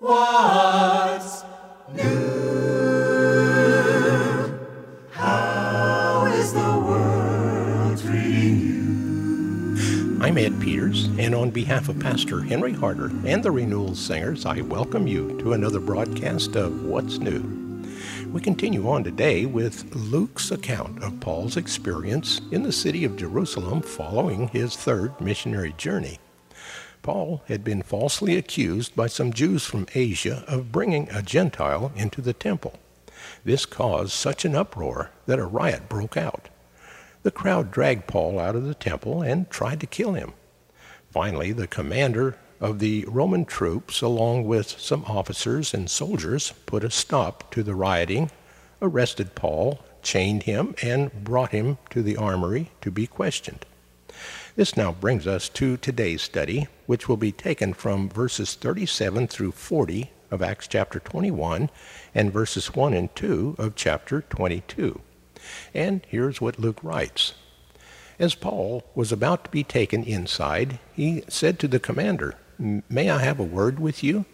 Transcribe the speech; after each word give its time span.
What's 0.00 1.42
new? 1.92 2.06
How 5.10 6.26
is 6.32 6.52
the 6.52 6.60
world 6.60 7.98
treating 7.98 8.60
you? 8.60 10.18
I'm 10.22 10.38
Ed 10.38 10.60
Peters, 10.60 11.06
and 11.18 11.34
on 11.34 11.50
behalf 11.50 11.88
of 11.88 11.98
Pastor 11.98 12.42
Henry 12.42 12.72
Harder 12.72 13.10
and 13.26 13.42
the 13.42 13.50
Renewal 13.50 13.96
Singers, 13.96 14.46
I 14.46 14.60
welcome 14.60 15.08
you 15.08 15.36
to 15.40 15.54
another 15.54 15.80
broadcast 15.80 16.54
of 16.54 16.84
What's 16.84 17.18
New. 17.18 17.42
We 18.32 18.40
continue 18.40 18.88
on 18.88 19.02
today 19.02 19.46
with 19.46 19.92
Luke's 19.96 20.52
account 20.52 21.02
of 21.02 21.18
Paul's 21.18 21.56
experience 21.56 22.40
in 22.52 22.62
the 22.62 22.70
city 22.70 23.04
of 23.04 23.16
Jerusalem 23.16 23.82
following 23.82 24.46
his 24.46 24.76
third 24.76 25.20
missionary 25.20 25.74
journey. 25.76 26.20
Paul 27.08 27.42
had 27.48 27.64
been 27.64 27.80
falsely 27.80 28.36
accused 28.36 28.94
by 28.94 29.06
some 29.06 29.32
Jews 29.32 29.64
from 29.64 29.86
Asia 29.94 30.44
of 30.46 30.70
bringing 30.70 31.08
a 31.08 31.22
Gentile 31.22 31.90
into 31.96 32.20
the 32.20 32.34
temple. 32.34 32.74
This 33.46 33.64
caused 33.64 34.12
such 34.12 34.44
an 34.44 34.54
uproar 34.54 35.10
that 35.24 35.38
a 35.38 35.46
riot 35.46 35.88
broke 35.88 36.18
out. 36.18 36.50
The 37.22 37.30
crowd 37.30 37.70
dragged 37.70 38.08
Paul 38.08 38.38
out 38.38 38.56
of 38.56 38.66
the 38.66 38.74
temple 38.74 39.22
and 39.22 39.48
tried 39.48 39.80
to 39.80 39.86
kill 39.86 40.12
him. 40.12 40.34
Finally, 41.10 41.52
the 41.52 41.66
commander 41.66 42.36
of 42.60 42.78
the 42.78 43.06
Roman 43.08 43.46
troops, 43.46 44.02
along 44.02 44.44
with 44.44 44.78
some 44.78 45.06
officers 45.06 45.72
and 45.72 45.88
soldiers, 45.88 46.52
put 46.66 46.84
a 46.84 46.90
stop 46.90 47.50
to 47.52 47.62
the 47.62 47.74
rioting, 47.74 48.30
arrested 48.82 49.34
Paul, 49.34 49.82
chained 50.02 50.42
him, 50.42 50.74
and 50.82 51.10
brought 51.24 51.52
him 51.52 51.78
to 51.88 52.02
the 52.02 52.18
armory 52.18 52.70
to 52.82 52.90
be 52.90 53.06
questioned. 53.06 53.64
This 54.58 54.76
now 54.76 54.90
brings 54.90 55.24
us 55.28 55.48
to 55.50 55.76
today's 55.76 56.20
study, 56.20 56.66
which 56.86 57.08
will 57.08 57.16
be 57.16 57.30
taken 57.30 57.72
from 57.72 58.08
verses 58.08 58.54
37 58.54 59.28
through 59.28 59.52
40 59.52 60.10
of 60.32 60.42
Acts 60.42 60.66
chapter 60.66 60.98
21 60.98 61.70
and 62.12 62.32
verses 62.32 62.74
1 62.74 62.92
and 62.92 63.14
2 63.14 63.54
of 63.56 63.76
chapter 63.76 64.22
22. 64.22 65.00
And 65.72 66.04
here's 66.08 66.40
what 66.40 66.58
Luke 66.58 66.80
writes. 66.82 67.34
As 68.18 68.34
Paul 68.34 68.82
was 68.96 69.12
about 69.12 69.44
to 69.44 69.50
be 69.50 69.62
taken 69.62 70.02
inside, 70.02 70.80
he 70.92 71.22
said 71.28 71.60
to 71.60 71.68
the 71.68 71.78
commander, 71.78 72.34
May 72.58 73.10
I 73.10 73.18
have 73.18 73.38
a 73.38 73.44
word 73.44 73.78
with 73.78 74.02
you? 74.02 74.24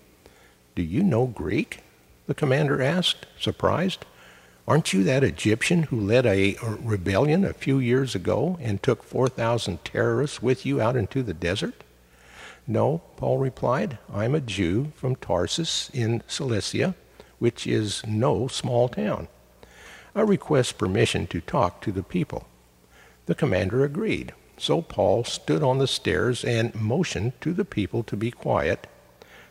Do 0.75 0.81
you 0.81 1.03
know 1.03 1.27
Greek? 1.27 1.81
The 2.29 2.35
commander 2.35 2.81
asked, 2.81 3.27
surprised. 3.39 4.07
Aren't 4.67 4.95
you 4.95 5.05
that 5.05 5.23
Egyptian 5.23 5.85
who 5.85 6.01
led 6.01 6.25
a 6.25 6.57
rebellion 6.63 7.45
a 7.45 7.53
few 7.53 7.79
years 7.79 8.15
ago 8.15 8.59
and 8.63 8.83
took 8.83 9.03
4,000 9.03 9.85
terrorists 9.85 10.41
with 10.41 10.65
you 10.65 10.81
out 10.81 10.97
into 10.97 11.23
the 11.23 11.35
desert? 11.35 11.85
No, 12.67 13.03
Paul 13.17 13.37
replied. 13.37 13.99
I'm 14.13 14.35
a 14.35 14.41
Jew 14.41 14.93
from 14.95 15.17
Tarsus 15.17 15.91
in 15.93 16.23
Cilicia, 16.27 16.95
which 17.39 17.67
is 17.67 18.07
no 18.07 18.49
small 18.49 18.89
town. 18.89 19.29
I 20.15 20.23
request 20.23 20.79
permission 20.79 21.27
to 21.27 21.43
talk 21.43 21.83
to 21.83 21.93
the 21.93 22.03
people. 22.03 22.47
The 23.27 23.35
commander 23.35 23.85
agreed. 23.85 24.33
So 24.57 24.81
Paul 24.81 25.25
stood 25.25 25.63
on 25.63 25.77
the 25.77 25.87
stairs 25.87 26.43
and 26.43 26.75
motioned 26.75 27.35
to 27.43 27.53
the 27.53 27.67
people 27.67 28.03
to 28.05 28.17
be 28.17 28.31
quiet. 28.31 28.87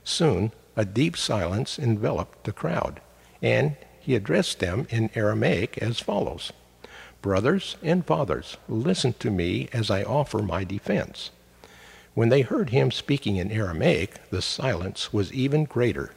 Soon 0.03 0.53
a 0.75 0.85
deep 0.85 1.15
silence 1.15 1.77
enveloped 1.77 2.45
the 2.45 2.51
crowd, 2.51 2.99
and 3.43 3.75
he 4.03 4.15
addressed 4.15 4.59
them 4.59 4.85
in 4.89 5.09
Aramaic 5.15 5.77
as 5.77 5.99
follows 5.99 6.51
Brothers 7.21 7.77
and 7.81 8.05
fathers, 8.05 8.57
listen 8.67 9.13
to 9.19 9.31
me 9.31 9.69
as 9.71 9.89
I 9.89 10.03
offer 10.03 10.39
my 10.39 10.65
defense. 10.65 11.31
When 12.13 12.27
they 12.27 12.41
heard 12.41 12.71
him 12.71 12.91
speaking 12.91 13.37
in 13.37 13.49
Aramaic, 13.49 14.29
the 14.29 14.41
silence 14.41 15.13
was 15.13 15.31
even 15.31 15.63
greater. 15.63 16.11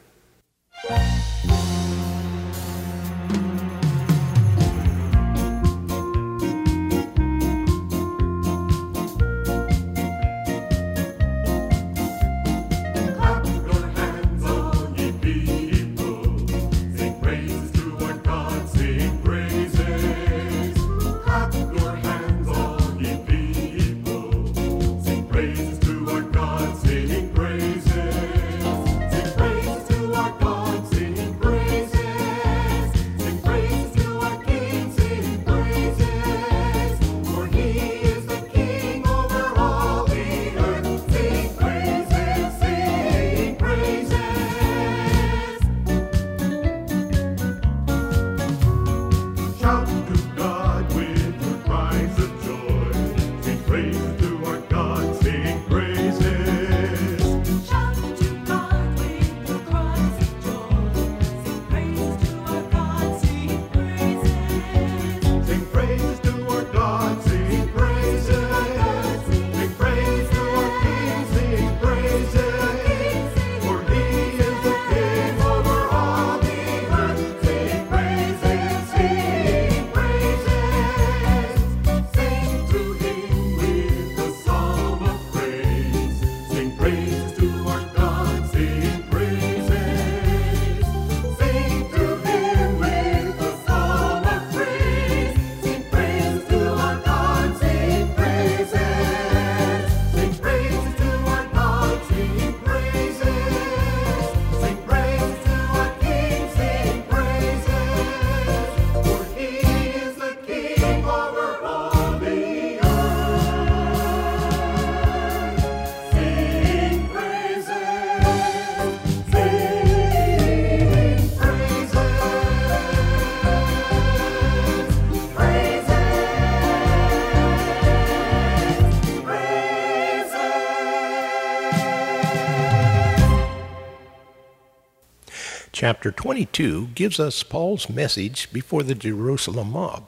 Chapter 135.86 136.10
22 136.10 136.88
gives 136.96 137.20
us 137.20 137.44
Paul's 137.44 137.88
message 137.88 138.52
before 138.52 138.82
the 138.82 138.96
Jerusalem 138.96 139.70
mob. 139.70 140.02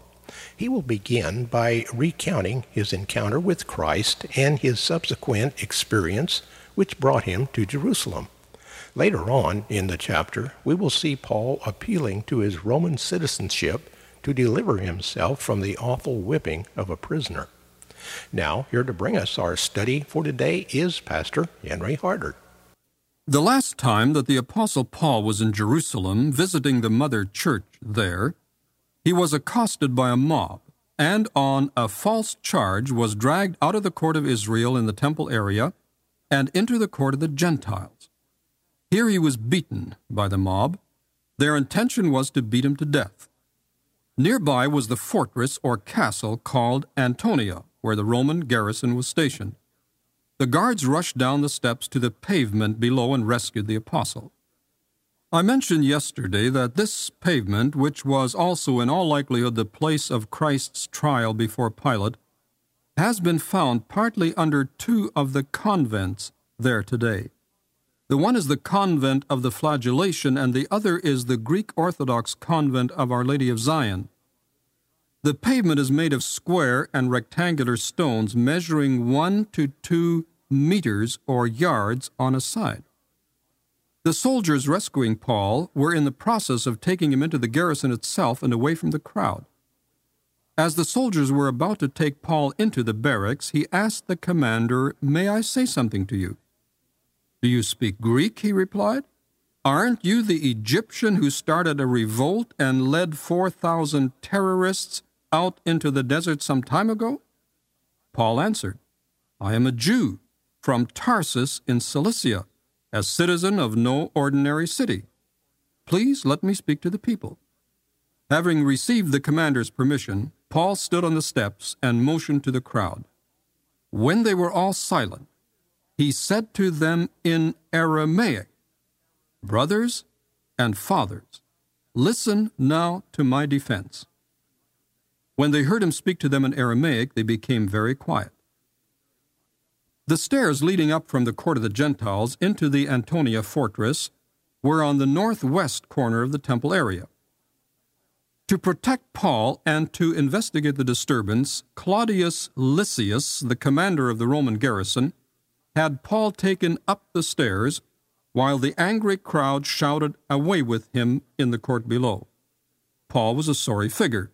He 0.56 0.68
will 0.68 0.82
begin 0.82 1.44
by 1.44 1.84
recounting 1.94 2.64
his 2.68 2.92
encounter 2.92 3.38
with 3.38 3.68
Christ 3.68 4.26
and 4.34 4.58
his 4.58 4.80
subsequent 4.80 5.62
experience 5.62 6.42
which 6.74 6.98
brought 6.98 7.30
him 7.30 7.46
to 7.52 7.64
Jerusalem. 7.64 8.26
Later 8.96 9.30
on 9.30 9.66
in 9.68 9.86
the 9.86 9.96
chapter, 9.96 10.52
we 10.64 10.74
will 10.74 10.90
see 10.90 11.14
Paul 11.14 11.60
appealing 11.64 12.24
to 12.24 12.38
his 12.38 12.64
Roman 12.64 12.98
citizenship 12.98 13.88
to 14.24 14.34
deliver 14.34 14.78
himself 14.78 15.40
from 15.40 15.60
the 15.60 15.76
awful 15.76 16.16
whipping 16.16 16.66
of 16.74 16.90
a 16.90 16.96
prisoner. 16.96 17.46
Now, 18.32 18.66
here 18.72 18.82
to 18.82 18.92
bring 18.92 19.16
us 19.16 19.38
our 19.38 19.56
study 19.56 20.00
for 20.08 20.24
today 20.24 20.66
is 20.70 20.98
Pastor 20.98 21.46
Henry 21.62 21.94
Harder. 21.94 22.34
The 23.28 23.42
last 23.42 23.76
time 23.76 24.14
that 24.14 24.26
the 24.26 24.38
Apostle 24.38 24.84
Paul 24.84 25.22
was 25.22 25.42
in 25.42 25.52
Jerusalem 25.52 26.32
visiting 26.32 26.80
the 26.80 26.88
mother 26.88 27.26
church 27.26 27.66
there, 27.82 28.34
he 29.04 29.12
was 29.12 29.34
accosted 29.34 29.94
by 29.94 30.08
a 30.08 30.16
mob 30.16 30.62
and 30.98 31.28
on 31.36 31.70
a 31.76 31.88
false 31.88 32.36
charge 32.40 32.90
was 32.90 33.14
dragged 33.14 33.58
out 33.60 33.74
of 33.74 33.82
the 33.82 33.90
court 33.90 34.16
of 34.16 34.26
Israel 34.26 34.78
in 34.78 34.86
the 34.86 34.94
temple 34.94 35.28
area 35.28 35.74
and 36.30 36.50
into 36.54 36.78
the 36.78 36.88
court 36.88 37.12
of 37.12 37.20
the 37.20 37.28
Gentiles. 37.28 38.08
Here 38.90 39.10
he 39.10 39.18
was 39.18 39.36
beaten 39.36 39.96
by 40.08 40.28
the 40.28 40.38
mob. 40.38 40.78
Their 41.36 41.54
intention 41.54 42.10
was 42.10 42.30
to 42.30 42.40
beat 42.40 42.64
him 42.64 42.76
to 42.76 42.86
death. 42.86 43.28
Nearby 44.16 44.66
was 44.66 44.88
the 44.88 44.96
fortress 44.96 45.58
or 45.62 45.76
castle 45.76 46.38
called 46.38 46.86
Antonia, 46.96 47.64
where 47.82 47.94
the 47.94 48.06
Roman 48.06 48.46
garrison 48.46 48.94
was 48.94 49.06
stationed. 49.06 49.57
The 50.38 50.46
guards 50.46 50.86
rushed 50.86 51.18
down 51.18 51.40
the 51.40 51.48
steps 51.48 51.88
to 51.88 51.98
the 51.98 52.12
pavement 52.12 52.78
below 52.78 53.12
and 53.12 53.26
rescued 53.26 53.66
the 53.66 53.74
apostle. 53.74 54.32
I 55.32 55.42
mentioned 55.42 55.84
yesterday 55.84 56.48
that 56.48 56.76
this 56.76 57.10
pavement, 57.10 57.74
which 57.74 58.04
was 58.04 58.36
also 58.36 58.78
in 58.78 58.88
all 58.88 59.08
likelihood 59.08 59.56
the 59.56 59.64
place 59.64 60.10
of 60.10 60.30
Christ's 60.30 60.86
trial 60.86 61.34
before 61.34 61.70
Pilate, 61.72 62.16
has 62.96 63.18
been 63.18 63.40
found 63.40 63.88
partly 63.88 64.32
under 64.36 64.64
two 64.64 65.10
of 65.16 65.32
the 65.32 65.42
convents 65.42 66.32
there 66.56 66.84
today. 66.84 67.30
The 68.08 68.16
one 68.16 68.36
is 68.36 68.46
the 68.46 68.56
convent 68.56 69.24
of 69.28 69.42
the 69.42 69.50
flagellation, 69.50 70.38
and 70.38 70.54
the 70.54 70.68
other 70.70 70.98
is 70.98 71.26
the 71.26 71.36
Greek 71.36 71.72
Orthodox 71.76 72.34
convent 72.34 72.90
of 72.92 73.12
Our 73.12 73.24
Lady 73.24 73.50
of 73.50 73.58
Zion. 73.58 74.08
The 75.28 75.34
pavement 75.34 75.78
is 75.78 75.90
made 75.90 76.14
of 76.14 76.24
square 76.24 76.88
and 76.94 77.10
rectangular 77.10 77.76
stones 77.76 78.34
measuring 78.34 79.10
one 79.12 79.44
to 79.52 79.68
two 79.82 80.24
meters 80.48 81.18
or 81.26 81.46
yards 81.46 82.10
on 82.18 82.34
a 82.34 82.40
side. 82.40 82.84
The 84.04 84.14
soldiers 84.14 84.66
rescuing 84.66 85.16
Paul 85.16 85.70
were 85.74 85.94
in 85.94 86.06
the 86.06 86.12
process 86.12 86.64
of 86.66 86.80
taking 86.80 87.12
him 87.12 87.22
into 87.22 87.36
the 87.36 87.46
garrison 87.46 87.92
itself 87.92 88.42
and 88.42 88.54
away 88.54 88.74
from 88.74 88.90
the 88.90 88.98
crowd. 88.98 89.44
As 90.56 90.76
the 90.76 90.84
soldiers 90.86 91.30
were 91.30 91.48
about 91.48 91.78
to 91.80 91.88
take 91.88 92.22
Paul 92.22 92.54
into 92.56 92.82
the 92.82 92.94
barracks, 92.94 93.50
he 93.50 93.66
asked 93.70 94.06
the 94.06 94.16
commander, 94.16 94.96
May 95.02 95.28
I 95.28 95.42
say 95.42 95.66
something 95.66 96.06
to 96.06 96.16
you? 96.16 96.38
Do 97.42 97.50
you 97.50 97.62
speak 97.62 98.00
Greek? 98.00 98.38
he 98.38 98.50
replied. 98.50 99.04
Aren't 99.62 100.02
you 100.02 100.22
the 100.22 100.50
Egyptian 100.50 101.16
who 101.16 101.28
started 101.28 101.82
a 101.82 101.86
revolt 101.86 102.54
and 102.58 102.88
led 102.88 103.18
4,000 103.18 104.12
terrorists 104.22 105.02
out 105.32 105.60
into 105.64 105.90
the 105.90 106.02
desert 106.02 106.42
some 106.42 106.62
time 106.62 106.90
ago? 106.90 107.22
Paul 108.12 108.40
answered, 108.40 108.78
I 109.40 109.54
am 109.54 109.66
a 109.66 109.72
Jew 109.72 110.20
from 110.60 110.86
Tarsus 110.86 111.60
in 111.66 111.80
Cilicia 111.80 112.46
as 112.92 113.06
citizen 113.06 113.58
of 113.58 113.76
no 113.76 114.10
ordinary 114.14 114.66
city. 114.66 115.04
Please 115.86 116.24
let 116.24 116.42
me 116.42 116.54
speak 116.54 116.80
to 116.82 116.90
the 116.90 116.98
people. 116.98 117.38
Having 118.30 118.64
received 118.64 119.12
the 119.12 119.20
commander's 119.20 119.70
permission, 119.70 120.32
Paul 120.50 120.76
stood 120.76 121.04
on 121.04 121.14
the 121.14 121.22
steps 121.22 121.76
and 121.82 122.04
motioned 122.04 122.44
to 122.44 122.50
the 122.50 122.60
crowd. 122.60 123.04
When 123.90 124.22
they 124.22 124.34
were 124.34 124.50
all 124.50 124.72
silent, 124.72 125.28
he 125.96 126.12
said 126.12 126.52
to 126.54 126.70
them 126.70 127.10
in 127.24 127.54
Aramaic, 127.72 128.48
Brothers 129.42 130.04
and 130.58 130.76
fathers, 130.76 131.40
listen 131.94 132.50
now 132.58 133.04
to 133.12 133.24
my 133.24 133.46
defense. 133.46 134.06
When 135.38 135.52
they 135.52 135.62
heard 135.62 135.84
him 135.84 135.92
speak 135.92 136.18
to 136.18 136.28
them 136.28 136.44
in 136.44 136.52
Aramaic, 136.52 137.14
they 137.14 137.22
became 137.22 137.68
very 137.68 137.94
quiet. 137.94 138.32
The 140.08 140.16
stairs 140.16 140.64
leading 140.64 140.90
up 140.90 141.06
from 141.06 141.26
the 141.26 141.32
court 141.32 141.56
of 141.56 141.62
the 141.62 141.68
Gentiles 141.68 142.36
into 142.40 142.68
the 142.68 142.88
Antonia 142.88 143.44
fortress 143.44 144.10
were 144.64 144.82
on 144.82 144.98
the 144.98 145.06
northwest 145.06 145.88
corner 145.88 146.22
of 146.22 146.32
the 146.32 146.40
temple 146.40 146.74
area. 146.74 147.06
To 148.48 148.58
protect 148.58 149.12
Paul 149.12 149.62
and 149.64 149.92
to 149.92 150.12
investigate 150.12 150.74
the 150.74 150.82
disturbance, 150.82 151.62
Claudius 151.76 152.50
Lysias, 152.56 153.38
the 153.38 153.54
commander 153.54 154.10
of 154.10 154.18
the 154.18 154.26
Roman 154.26 154.54
garrison, 154.54 155.12
had 155.76 156.02
Paul 156.02 156.32
taken 156.32 156.78
up 156.88 157.04
the 157.12 157.22
stairs 157.22 157.80
while 158.32 158.58
the 158.58 158.74
angry 158.76 159.16
crowd 159.16 159.66
shouted 159.66 160.16
away 160.28 160.62
with 160.62 160.92
him 160.92 161.22
in 161.38 161.52
the 161.52 161.58
court 161.58 161.88
below. 161.88 162.26
Paul 163.08 163.36
was 163.36 163.46
a 163.46 163.54
sorry 163.54 163.88
figure. 163.88 164.32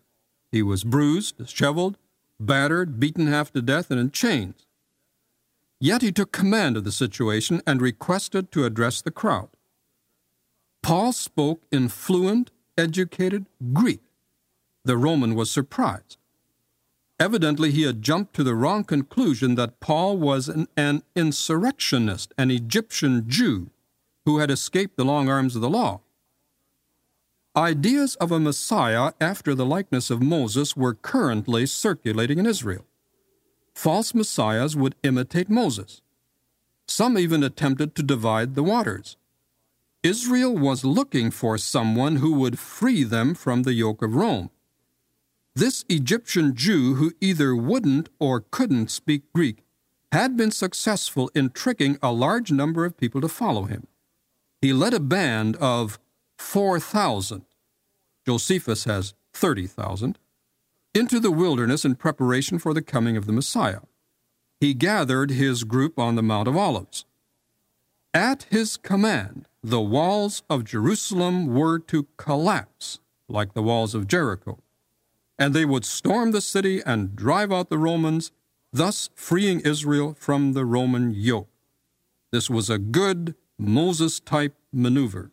He 0.54 0.62
was 0.62 0.84
bruised, 0.84 1.38
disheveled, 1.38 1.98
battered, 2.38 3.00
beaten 3.00 3.26
half 3.26 3.52
to 3.54 3.60
death, 3.60 3.90
and 3.90 3.98
in 3.98 4.12
chains. 4.12 4.66
Yet 5.80 6.00
he 6.00 6.12
took 6.12 6.30
command 6.30 6.76
of 6.76 6.84
the 6.84 6.92
situation 6.92 7.60
and 7.66 7.82
requested 7.82 8.52
to 8.52 8.64
address 8.64 9.02
the 9.02 9.10
crowd. 9.10 9.48
Paul 10.80 11.12
spoke 11.12 11.64
in 11.72 11.88
fluent, 11.88 12.52
educated 12.78 13.46
Greek. 13.72 14.02
The 14.84 14.96
Roman 14.96 15.34
was 15.34 15.50
surprised. 15.50 16.18
Evidently, 17.18 17.72
he 17.72 17.82
had 17.82 18.00
jumped 18.00 18.32
to 18.34 18.44
the 18.44 18.54
wrong 18.54 18.84
conclusion 18.84 19.56
that 19.56 19.80
Paul 19.80 20.18
was 20.18 20.48
an, 20.48 20.68
an, 20.76 21.02
insurrectionist, 21.16 22.32
an 22.38 22.52
Egyptian 22.52 23.28
Jew 23.28 23.70
who 24.24 24.38
had 24.38 24.52
escaped 24.52 24.96
the 24.96 25.04
long 25.04 25.28
arms 25.28 25.56
of 25.56 25.62
the 25.62 25.68
law. 25.68 26.00
Ideas 27.56 28.16
of 28.16 28.32
a 28.32 28.40
Messiah 28.40 29.12
after 29.20 29.54
the 29.54 29.66
likeness 29.66 30.10
of 30.10 30.20
Moses 30.20 30.76
were 30.76 30.94
currently 30.94 31.66
circulating 31.66 32.38
in 32.38 32.46
Israel 32.46 32.84
false 33.74 34.14
messiahs 34.14 34.76
would 34.76 34.94
imitate 35.02 35.50
Moses. 35.50 36.00
Some 36.86 37.18
even 37.18 37.42
attempted 37.42 37.94
to 37.94 38.02
divide 38.02 38.54
the 38.54 38.62
waters. 38.62 39.16
Israel 40.02 40.56
was 40.56 40.84
looking 40.84 41.30
for 41.30 41.56
someone 41.58 42.16
who 42.16 42.34
would 42.34 42.58
free 42.58 43.04
them 43.04 43.34
from 43.34 43.62
the 43.62 43.72
yoke 43.72 44.02
of 44.02 44.14
Rome. 44.14 44.50
This 45.54 45.84
Egyptian 45.88 46.54
Jew, 46.54 46.94
who 46.96 47.12
either 47.20 47.54
wouldn't 47.56 48.08
or 48.18 48.44
couldn't 48.50 48.90
speak 48.90 49.22
Greek, 49.32 49.64
had 50.12 50.36
been 50.36 50.50
successful 50.50 51.30
in 51.34 51.50
tricking 51.50 51.98
a 52.02 52.12
large 52.12 52.52
number 52.52 52.84
of 52.84 52.96
people 52.96 53.20
to 53.20 53.28
follow 53.28 53.64
him. 53.64 53.86
He 54.60 54.72
led 54.72 54.94
a 54.94 55.00
band 55.00 55.56
of 55.56 55.98
4,000. 56.44 57.44
Josephus 58.24 58.84
has 58.84 59.14
30,000 59.32 60.18
into 60.94 61.18
the 61.18 61.32
wilderness 61.32 61.84
in 61.84 61.96
preparation 61.96 62.58
for 62.60 62.72
the 62.72 62.82
coming 62.82 63.16
of 63.16 63.26
the 63.26 63.32
Messiah. 63.32 63.80
He 64.60 64.72
gathered 64.72 65.32
his 65.32 65.64
group 65.64 65.98
on 65.98 66.14
the 66.14 66.22
Mount 66.22 66.46
of 66.46 66.56
Olives. 66.56 67.06
At 68.12 68.46
his 68.50 68.76
command, 68.76 69.48
the 69.64 69.80
walls 69.80 70.44
of 70.48 70.64
Jerusalem 70.64 71.52
were 71.52 71.80
to 71.80 72.06
collapse 72.16 73.00
like 73.28 73.54
the 73.54 73.62
walls 73.62 73.94
of 73.94 74.06
Jericho, 74.06 74.60
and 75.36 75.54
they 75.54 75.64
would 75.64 75.84
storm 75.84 76.30
the 76.30 76.40
city 76.40 76.80
and 76.86 77.16
drive 77.16 77.50
out 77.50 77.68
the 77.68 77.78
Romans, 77.78 78.30
thus 78.72 79.10
freeing 79.16 79.60
Israel 79.60 80.14
from 80.20 80.52
the 80.52 80.64
Roman 80.64 81.12
yoke. 81.12 81.48
This 82.30 82.48
was 82.48 82.70
a 82.70 82.78
good 82.78 83.34
Moses 83.58 84.20
type 84.20 84.54
maneuver. 84.72 85.32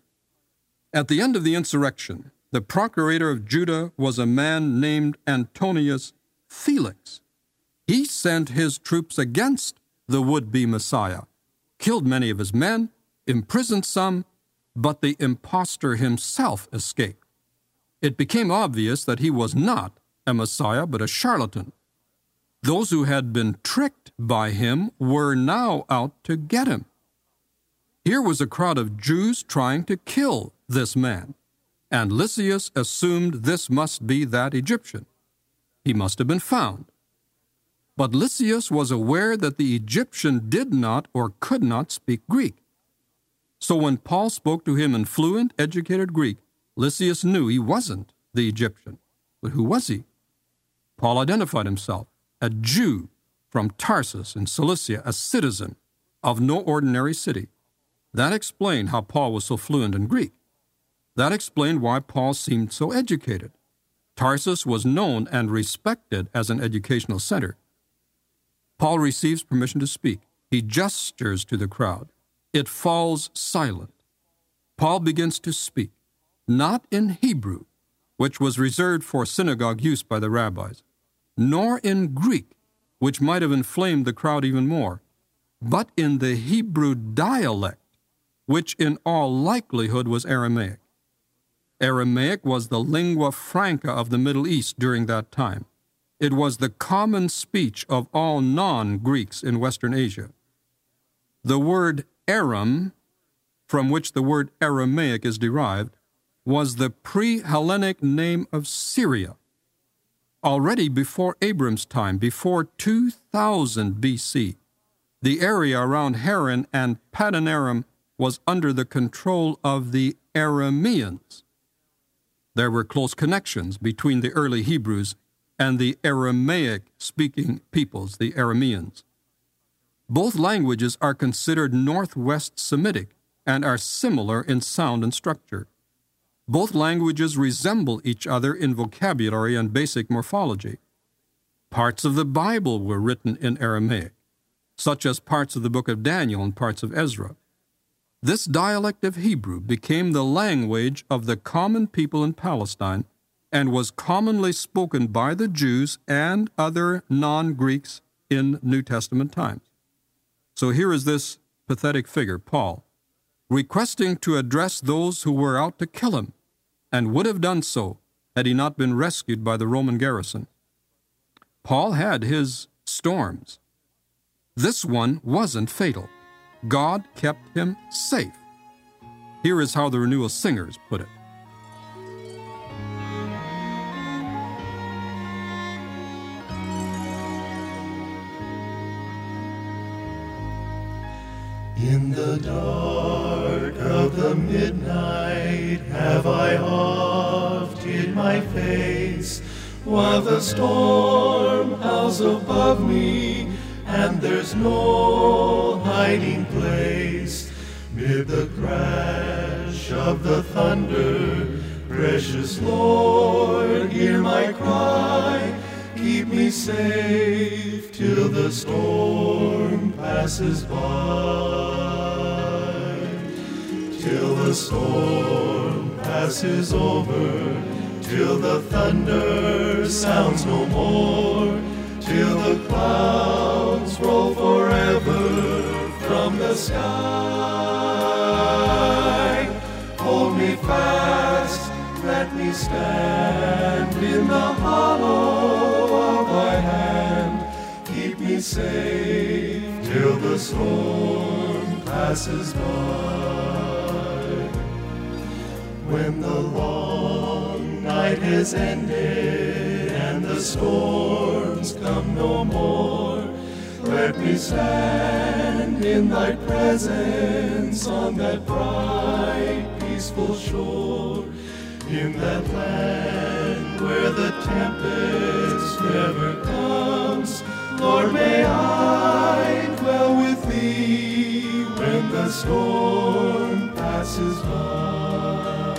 At 0.94 1.08
the 1.08 1.22
end 1.22 1.38
of 1.38 1.46
the 1.46 1.56
insurrection, 1.56 2.32
the 2.52 2.62
procurator 2.62 3.30
of 3.30 3.46
Judah 3.46 3.94
was 3.96 4.20
a 4.20 4.26
man 4.26 4.82
named 4.82 5.18
Antonius 5.26 6.12
Felix. 6.50 7.22
He 7.88 8.04
sent 8.04 8.50
his 8.50 8.78
troops 8.78 9.18
against 9.18 9.80
the 10.10 10.22
would 10.22 10.52
be 10.52 10.66
Messiah, 10.66 11.22
killed 11.80 12.06
many 12.06 12.30
of 12.30 12.40
his 12.40 12.54
men, 12.54 12.90
imprisoned 13.26 13.86
some, 13.86 14.26
but 14.76 15.02
the 15.02 15.16
impostor 15.18 15.96
himself 15.96 16.68
escaped. 16.74 17.26
It 18.02 18.18
became 18.18 18.52
obvious 18.52 19.06
that 19.06 19.20
he 19.20 19.30
was 19.30 19.56
not 19.56 19.98
a 20.28 20.34
Messiah, 20.34 20.86
but 20.86 21.02
a 21.02 21.08
charlatan. 21.08 21.72
Those 22.64 22.90
who 22.90 23.06
had 23.06 23.32
been 23.32 23.58
tricked 23.64 24.12
by 24.20 24.52
him 24.52 24.92
were 25.00 25.36
now 25.36 25.86
out 25.90 26.22
to 26.26 26.36
get 26.36 26.68
him. 26.68 26.86
Here 28.04 28.22
was 28.22 28.42
a 28.42 28.48
crowd 28.48 28.78
of 28.78 28.98
Jews 28.98 29.42
trying 29.42 29.86
to 29.86 29.96
kill 29.96 30.54
this 30.72 30.96
man 30.96 31.36
and 31.92 32.12
Lysias 32.12 32.72
assumed 32.74 33.44
this 33.44 33.70
must 33.70 34.08
be 34.08 34.24
that 34.24 34.54
Egyptian. 34.54 35.06
He 35.84 35.94
must 35.94 36.20
have 36.20 36.28
been 36.28 36.40
found. 36.40 36.86
But 37.98 38.16
Lysias 38.16 38.72
was 38.72 38.90
aware 38.90 39.36
that 39.36 39.58
the 39.58 39.75
Egyptian 39.75 40.48
did 40.48 40.74
not 40.74 41.10
or 41.13 41.34
could 41.42 41.62
not 41.62 41.92
speak 41.92 42.22
Greek. 42.30 42.63
So 43.60 43.75
when 43.75 43.98
Paul 43.98 44.30
spoke 44.30 44.63
to 44.66 44.75
him 44.75 44.96
in 44.96 45.06
fluent, 45.06 45.54
educated 45.60 46.13
Greek, 46.13 46.38
Lysias 46.78 47.25
knew 47.25 47.48
he 47.48 47.60
wasn't 47.60 48.13
the 48.34 48.48
Egyptian. 48.48 48.98
But 49.42 49.51
who 49.51 49.63
was 49.63 49.88
he? 49.88 50.06
Paul 50.98 51.20
identified 51.20 51.66
himself, 51.66 52.08
a 52.40 52.50
Jew 52.50 53.10
from 53.50 53.72
Tarsus 53.72 54.36
in 54.36 54.48
Cilicia, 54.48 55.01
a 55.04 55.12
citizen 55.12 55.75
of 56.24 56.40
no 56.40 56.62
ordinary 56.62 57.13
city. 57.13 57.50
That 58.13 58.34
explained 58.34 58.90
how 58.90 59.01
Paul 59.01 59.34
was 59.34 59.44
so 59.46 59.58
fluent 59.58 59.94
in 59.94 60.08
Greek. 60.08 60.32
That 61.15 61.32
explained 61.32 61.82
why 61.82 62.00
Paul 62.00 62.34
seemed 62.34 62.72
so 62.72 62.91
educated. 62.91 63.51
Tarsus 64.15 64.65
was 64.65 64.86
known 64.86 65.27
and 65.32 65.51
respected 65.51 66.30
as 66.34 66.50
an 66.50 66.62
educational 66.62 67.20
center. 67.20 67.58
Paul 68.77 69.00
receives 69.00 69.44
permission 69.44 69.80
to 69.80 69.88
speak. 69.88 70.22
He 70.50 70.62
gestures 70.62 71.46
to 71.46 71.58
the 71.58 71.68
crowd. 71.68 72.10
It 72.53 72.68
falls 72.68 73.30
silent. 73.34 73.94
Paul 74.77 75.00
begins 75.00 75.39
to 75.41 75.53
speak, 75.53 75.91
not 76.48 76.86
in 76.91 77.18
Hebrew, 77.22 77.65
which 78.18 78.39
was 78.39 78.60
reserved 78.60 79.03
for 79.03 79.25
synagogue 79.25 79.82
use 79.82 80.03
by 80.03 80.20
the 80.20 80.30
rabbis, 80.30 80.84
nor 81.38 81.80
in 81.80 82.13
Greek, 82.13 82.51
which 83.00 83.22
might 83.22 83.41
have 83.41 83.51
inflamed 83.51 84.06
the 84.06 84.13
crowd 84.13 84.44
even 84.44 84.68
more, 84.68 85.01
but 85.62 85.89
in 85.96 86.18
the 86.18 86.36
Hebrew 86.36 86.96
dialect 86.96 87.82
which 88.51 88.74
in 88.75 88.98
all 89.06 89.34
likelihood 89.34 90.08
was 90.10 90.25
Aramaic. 90.25 90.80
Aramaic 91.82 92.46
was 92.46 92.68
the 92.68 92.80
lingua 92.80 93.32
franca 93.32 93.92
of 93.92 94.10
the 94.12 94.18
Middle 94.18 94.48
East 94.48 94.78
during 94.78 95.08
that 95.08 95.32
time. 95.32 95.66
It 96.20 96.34
was 96.34 96.58
the 96.58 96.70
common 96.70 97.30
speech 97.30 97.86
of 97.90 98.08
all 98.14 98.40
non 98.42 99.00
Greeks 99.00 99.42
in 99.42 99.60
Western 99.60 99.94
Asia. 99.94 100.30
The 101.44 101.58
word 101.58 102.06
Aram, 102.28 102.94
from 103.68 103.90
which 103.90 104.14
the 104.14 104.22
word 104.22 104.52
Aramaic 104.62 105.26
is 105.26 105.40
derived, 105.40 105.98
was 106.46 106.76
the 106.76 106.92
pre 106.92 107.42
Hellenic 107.42 108.04
name 108.04 108.48
of 108.54 108.68
Syria. 108.68 109.36
Already 110.44 110.90
before 110.90 111.38
Abram's 111.42 111.86
time, 111.86 112.20
before 112.20 112.66
2000 112.66 113.96
BC, 113.96 114.56
the 115.22 115.42
area 115.42 115.80
around 115.80 116.16
Haran 116.18 116.68
and 116.72 116.98
Paddan 117.12 117.48
Aram 117.48 117.86
was 118.18 118.40
under 118.46 118.72
the 118.72 118.86
control 118.86 119.60
of 119.64 119.92
the 119.92 120.16
Arameans. 120.36 121.44
There 122.53 122.72
were 122.72 122.84
close 122.84 123.13
connections 123.13 123.77
between 123.77 124.22
the 124.22 124.31
early 124.31 124.63
Hebrews 124.63 125.15
and 125.58 125.79
the 125.79 125.98
Aramaic 126.03 126.84
speaking 126.98 127.62
peoples, 127.72 128.17
the 128.17 128.34
Arameans. 128.34 129.03
Both 130.10 130.36
languages 130.36 130.98
are 131.00 131.13
considered 131.13 131.74
Northwest 131.74 132.60
Semitic 132.60 133.15
and 133.46 133.63
are 133.63 133.77
similar 133.77 134.41
in 134.41 134.60
sound 134.60 135.03
and 135.03 135.13
structure. 135.13 135.67
Both 136.48 136.75
languages 136.75 137.38
resemble 137.38 138.01
each 138.03 138.27
other 138.27 138.53
in 138.53 138.75
vocabulary 138.75 139.55
and 139.55 139.72
basic 139.72 140.10
morphology. 140.10 140.79
Parts 141.70 142.03
of 142.03 142.15
the 142.15 142.25
Bible 142.25 142.81
were 142.81 143.00
written 143.00 143.38
in 143.39 143.58
Aramaic, 143.62 144.12
such 144.75 145.05
as 145.05 145.22
parts 145.22 145.55
of 145.55 145.63
the 145.63 145.70
book 145.70 145.88
of 145.88 146.03
Daniel 146.03 146.43
and 146.43 146.53
parts 146.53 146.84
of 146.84 146.93
Ezra. 146.98 147.38
This 148.24 148.46
dialect 148.46 149.04
of 149.04 149.16
Hebrew 149.16 149.60
became 149.60 150.12
the 150.12 150.24
language 150.24 151.04
of 151.10 151.25
the 151.25 151.36
common 151.36 151.88
people 151.88 152.24
in 152.24 152.34
Palestine 152.34 153.06
and 153.51 153.72
was 153.72 153.90
commonly 153.90 154.54
spoken 154.54 155.08
by 155.08 155.34
the 155.34 155.48
Jews 155.48 155.98
and 156.08 156.51
other 156.56 157.04
non 157.10 157.56
Greeks 157.56 158.01
in 158.30 158.60
New 158.62 158.84
Testament 158.84 159.32
times. 159.32 159.63
So 160.56 160.70
here 160.70 160.94
is 160.94 161.06
this 161.06 161.40
pathetic 161.68 162.08
figure, 162.08 162.38
Paul, 162.38 162.86
requesting 163.50 164.18
to 164.18 164.38
address 164.38 164.80
those 164.80 165.24
who 165.24 165.32
were 165.32 165.58
out 165.58 165.80
to 165.80 165.88
kill 165.88 166.16
him, 166.16 166.34
and 166.92 167.13
would 167.13 167.25
have 167.25 167.42
done 167.42 167.63
so 167.63 167.98
had 168.36 168.46
he 168.46 168.54
not 168.54 168.78
been 168.78 168.96
rescued 168.96 169.44
by 169.44 169.58
the 169.58 169.68
Roman 169.68 169.98
garrison. 169.98 170.46
Paul 171.63 171.94
had 171.94 172.22
his 172.22 172.68
storms. 172.86 173.58
This 174.56 174.86
one 174.86 175.22
wasn't 175.24 175.72
fatal. 175.72 176.08
God 176.68 177.08
kept 177.15 177.56
him 177.56 177.75
safe. 177.89 178.32
Here 179.44 179.60
is 179.62 179.74
how 179.74 179.89
the 179.89 180.00
Renewal 180.00 180.30
Singers 180.30 180.77
put 180.89 181.01
it. 181.01 181.08
In 191.77 192.12
the 192.12 192.38
dark 192.38 193.75
of 193.77 194.15
the 194.15 194.36
midnight 194.36 195.80
have 195.89 196.27
I 196.27 196.58
oft 196.58 197.82
hid 197.82 198.13
my 198.13 198.39
face, 198.39 199.39
while 199.84 200.22
the 200.22 200.39
storm 200.39 201.82
howls 201.82 202.22
above 202.22 202.88
me, 202.88 203.51
and 203.92 204.22
there's 204.22 204.56
no 204.56 205.80
hiding 205.80 206.46
place. 206.46 207.52
Mid 207.94 208.28
the 208.28 208.48
crash 208.58 209.92
of 209.92 210.24
the 210.24 210.44
thunder, 210.44 211.62
precious 211.90 212.62
Lord, 212.62 213.92
hear 213.92 214.20
my 214.20 214.54
cry. 214.54 215.54
Keep 215.98 216.28
me 216.30 216.50
safe 216.50 217.92
till 217.92 218.30
the 218.30 218.50
storm 218.50 219.92
passes 219.94 220.64
by. 220.64 220.78
Till 224.00 224.36
the 224.36 224.54
storm 224.54 226.00
passes 226.02 226.74
over, 226.74 227.62
till 228.02 228.38
the 228.38 228.62
thunder 228.70 229.86
sounds 229.90 230.46
no 230.46 230.66
more, 230.68 231.60
till 232.00 232.40
the 232.40 232.56
clouds 232.68 233.71
roll 234.01 234.34
forever 234.34 235.29
from 236.08 236.38
the 236.38 236.55
sky. 236.55 236.81
Hold 240.00 240.38
me 240.38 240.55
fast, 240.55 241.72
let 242.03 242.34
me 242.36 242.51
stand 242.51 243.96
in 244.03 244.27
the 244.27 244.53
hollow 244.65 246.20
of 246.20 246.27
thy 246.27 246.55
hand. 246.55 247.46
Keep 247.86 248.20
me 248.20 248.39
safe 248.39 249.63
till 249.84 250.17
the 250.17 250.39
storm 250.39 251.81
passes 251.86 252.53
by. 252.53 252.62
When 255.88 256.22
the 256.22 256.39
long 256.39 257.84
night 257.84 258.20
has 258.20 258.53
ended 258.53 259.91
and 259.91 260.24
the 260.24 260.39
storms 260.39 261.74
come 261.74 262.15
no 262.15 262.46
more, 262.46 263.29
let 263.92 264.18
me 264.18 264.38
stand 264.38 265.84
in 265.84 266.08
thy 266.08 266.34
presence 266.48 267.88
on 267.88 268.16
that 268.16 268.46
bright, 268.46 269.68
peaceful 269.82 270.34
shore, 270.34 271.26
in 271.90 272.14
that 272.14 272.48
land 272.54 273.82
where 273.82 274.10
the 274.12 274.32
tempest 274.46 275.82
never 275.82 276.42
comes. 276.46 277.44
Lord, 277.82 278.14
may 278.14 278.46
I 278.46 279.76
dwell 279.80 280.16
with 280.16 280.42
thee 280.50 281.66
when 281.76 282.12
the 282.12 282.30
storm 282.30 283.74
passes 283.74 284.40
by. 284.44 285.76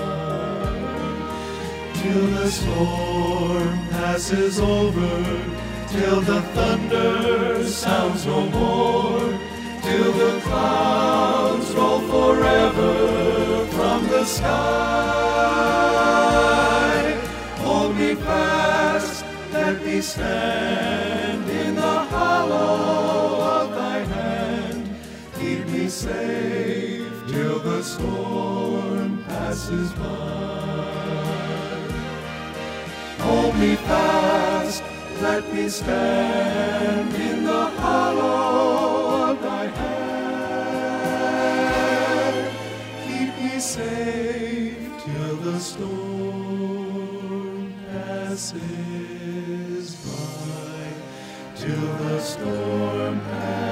Till 1.94 2.26
the 2.26 2.50
storm 2.50 3.88
passes 3.88 4.60
over, 4.60 5.61
till 5.92 6.20
the 6.22 6.40
thunder 6.54 7.64
sounds 7.64 8.24
no 8.24 8.46
more, 8.46 9.38
till 9.82 10.12
the 10.12 10.40
clouds 10.40 11.70
roll 11.74 12.00
forever 12.00 13.66
from 13.66 14.06
the 14.08 14.24
sky. 14.24 14.52
Hold 17.58 17.94
me 17.96 18.14
fast, 18.14 19.24
let 19.52 19.84
me 19.84 20.00
stand 20.00 21.50
in 21.50 21.74
the 21.74 21.98
hollow 22.14 23.40
of 23.60 23.74
thy 23.74 23.98
hand. 24.14 24.96
Keep 25.38 25.66
me 25.68 25.88
safe 25.88 27.12
till 27.28 27.58
the 27.58 27.82
storm 27.82 29.22
passes 29.28 29.92
by. 29.92 30.12
Hold 33.18 33.54
me 33.58 33.76
fast, 33.76 34.21
let 35.22 35.54
me 35.54 35.68
stand 35.68 37.14
in 37.14 37.44
the 37.44 37.66
hollow 37.80 39.30
of 39.30 39.40
thy 39.40 39.66
hand. 39.66 40.02
Keep 43.06 43.44
me 43.44 43.60
safe 43.60 44.90
till 45.04 45.36
the 45.36 45.60
storm 45.60 47.72
passes 47.88 49.94
by. 50.04 50.92
Till 51.54 51.92
the 52.04 52.20
storm 52.20 53.20
passes 53.20 53.71